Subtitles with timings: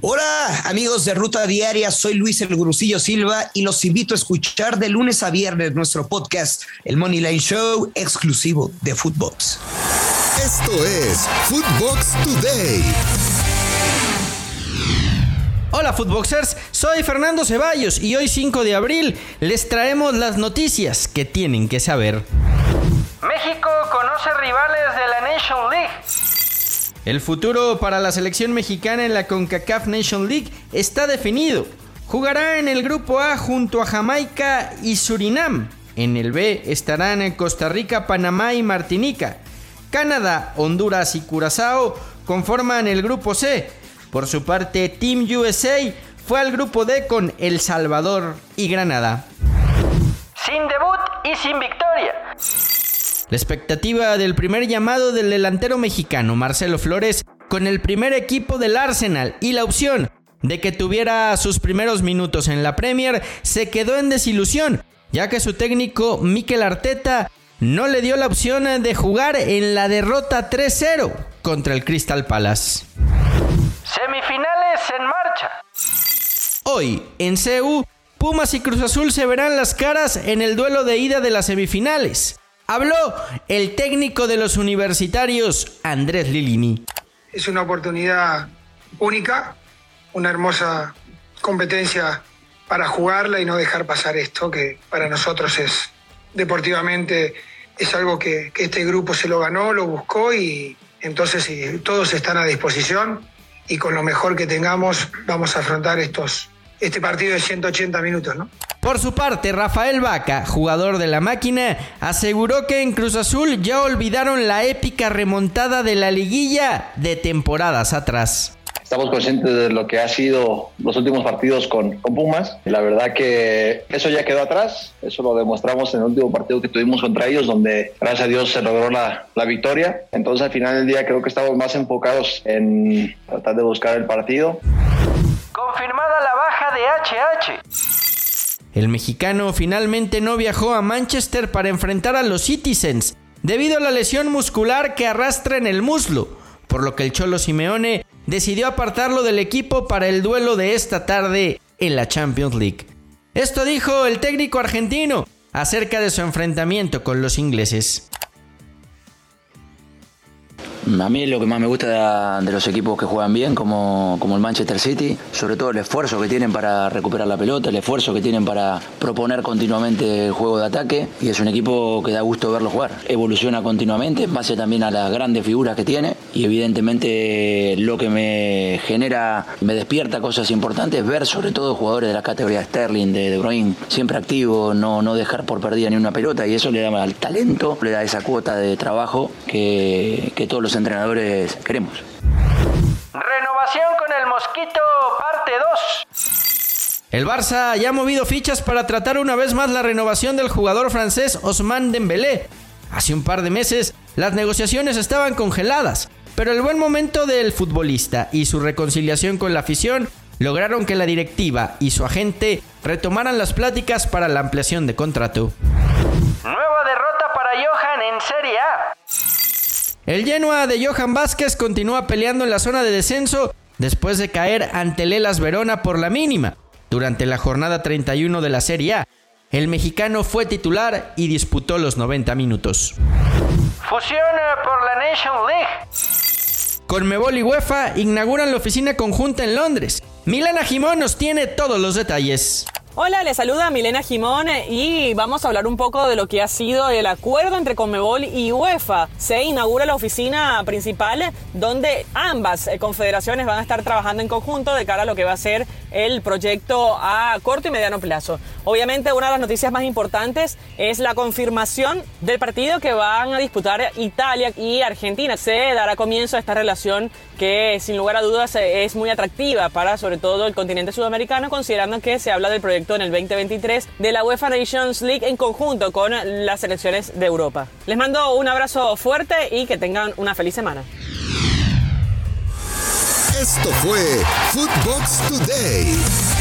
[0.00, 4.78] Hola amigos de Ruta Diaria, soy Luis El Gurusillo Silva y los invito a escuchar
[4.78, 9.58] de lunes a viernes nuestro podcast, el Money Line Show, exclusivo de Footbox.
[10.42, 12.82] Esto es Footbox Today.
[15.72, 21.26] Hola Footboxers, soy Fernando Ceballos y hoy 5 de abril les traemos las noticias que
[21.26, 22.24] tienen que saber.
[23.22, 26.21] México conoce rivales de la Nation League.
[27.04, 31.66] El futuro para la selección mexicana en la CONCACAF Nation League está definido.
[32.06, 35.68] Jugará en el grupo A junto a Jamaica y Surinam.
[35.96, 39.38] En el B estarán Costa Rica, Panamá y Martinica.
[39.90, 43.68] Canadá, Honduras y Curazao conforman el grupo C.
[44.12, 45.92] Por su parte, Team USA
[46.24, 49.24] fue al grupo D con El Salvador y Granada.
[50.46, 52.21] Sin debut y sin victoria.
[53.32, 58.76] La expectativa del primer llamado del delantero mexicano Marcelo Flores con el primer equipo del
[58.76, 60.10] Arsenal y la opción
[60.42, 65.40] de que tuviera sus primeros minutos en la Premier se quedó en desilusión, ya que
[65.40, 71.10] su técnico Mikel Arteta no le dio la opción de jugar en la derrota 3-0
[71.40, 72.84] contra el Crystal Palace.
[73.82, 75.50] Semifinales en marcha.
[76.64, 77.86] Hoy, en CEU,
[78.18, 81.46] Pumas y Cruz Azul se verán las caras en el duelo de ida de las
[81.46, 82.38] semifinales.
[82.72, 83.14] Habló
[83.48, 86.86] el técnico de los universitarios, Andrés Lilini.
[87.30, 88.48] Es una oportunidad
[88.98, 89.56] única,
[90.14, 90.94] una hermosa
[91.42, 92.22] competencia
[92.68, 95.90] para jugarla y no dejar pasar esto, que para nosotros es
[96.32, 97.34] deportivamente
[97.76, 101.50] es algo que, este grupo se lo ganó, lo buscó y entonces
[101.82, 103.20] todos están a disposición
[103.68, 106.48] y con lo mejor que tengamos vamos a afrontar estos,
[106.80, 108.48] este partido de 180 minutos, ¿no?
[108.82, 113.80] Por su parte, Rafael Vaca, jugador de la máquina, aseguró que en Cruz Azul ya
[113.80, 118.58] olvidaron la épica remontada de la liguilla de temporadas atrás.
[118.82, 122.58] Estamos conscientes de lo que ha sido los últimos partidos con, Pumas.
[122.64, 124.92] La verdad que eso ya quedó atrás.
[125.00, 128.50] Eso lo demostramos en el último partido que tuvimos contra ellos, donde gracias a Dios
[128.50, 130.06] se logró la, la victoria.
[130.10, 134.06] Entonces al final del día creo que estamos más enfocados en tratar de buscar el
[134.06, 134.58] partido.
[135.52, 137.91] Confirmada la baja de HH.
[138.74, 143.90] El mexicano finalmente no viajó a Manchester para enfrentar a los Citizens debido a la
[143.90, 146.28] lesión muscular que arrastra en el muslo,
[146.68, 151.04] por lo que el Cholo Simeone decidió apartarlo del equipo para el duelo de esta
[151.04, 152.86] tarde en la Champions League.
[153.34, 158.08] Esto dijo el técnico argentino acerca de su enfrentamiento con los ingleses.
[160.84, 164.34] A mí lo que más me gusta de, los equipos que juegan bien, como, como,
[164.34, 168.12] el Manchester City, sobre todo el esfuerzo que tienen para recuperar la pelota, el esfuerzo
[168.12, 172.20] que tienen para proponer continuamente el juego de ataque, y es un equipo que da
[172.22, 172.90] gusto verlo jugar.
[173.08, 178.08] Evoluciona continuamente, en base también a las grandes figuras que tiene, y evidentemente lo que
[178.08, 183.12] me genera, me despierta cosas importantes, es ver sobre todo jugadores de la categoría Sterling,
[183.12, 186.72] de De Bruyne, siempre activo, no, no dejar por perdida ni una pelota, y eso
[186.72, 191.56] le da al talento, le da esa cuota de trabajo que, que todos los entrenadores
[191.56, 192.02] queremos.
[193.12, 194.80] Renovación con el Mosquito,
[195.18, 196.06] parte 2.
[197.10, 200.90] El Barça ya ha movido fichas para tratar una vez más la renovación del jugador
[200.90, 202.48] francés Osman Dembélé.
[202.90, 208.28] Hace un par de meses las negociaciones estaban congeladas, pero el buen momento del futbolista
[208.32, 210.08] y su reconciliación con la afición
[210.38, 215.52] lograron que la directiva y su agente retomaran las pláticas para la ampliación de contrato.
[216.42, 219.01] Nueva derrota para Johan en Serie A.
[220.04, 224.68] El Genoa de Johan Vázquez continúa peleando en la zona de descenso después de caer
[224.72, 226.56] ante Lelas Verona por la mínima
[226.90, 229.08] durante la jornada 31 de la Serie A.
[229.52, 232.96] El mexicano fue titular y disputó los 90 minutos.
[233.88, 235.68] Fusiona por la Nation League.
[236.88, 240.02] Conmebol y UEFA inauguran la oficina conjunta en Londres.
[240.24, 242.66] Milana Jimón nos tiene todos los detalles.
[242.94, 246.46] Hola, les saluda Milena Jimón y vamos a hablar un poco de lo que ha
[246.46, 249.08] sido el acuerdo entre Conmebol y UEFA.
[249.16, 254.84] Se inaugura la oficina principal donde ambas confederaciones van a estar trabajando en conjunto de
[254.84, 258.38] cara a lo que va a ser el proyecto a corto y mediano plazo.
[258.64, 263.38] Obviamente una de las noticias más importantes es la confirmación del partido que van a
[263.38, 265.38] disputar Italia y Argentina.
[265.38, 269.96] Se dará comienzo a esta relación que sin lugar a dudas es muy atractiva para
[269.96, 274.12] sobre todo el continente sudamericano considerando que se habla del proyecto en el 2023 de
[274.12, 276.12] la UEFA Nations League en conjunto con
[276.44, 277.68] las selecciones de Europa.
[277.86, 280.82] Les mando un abrazo fuerte y que tengan una feliz semana.
[283.40, 284.22] Esto fue
[285.28, 286.31] Today.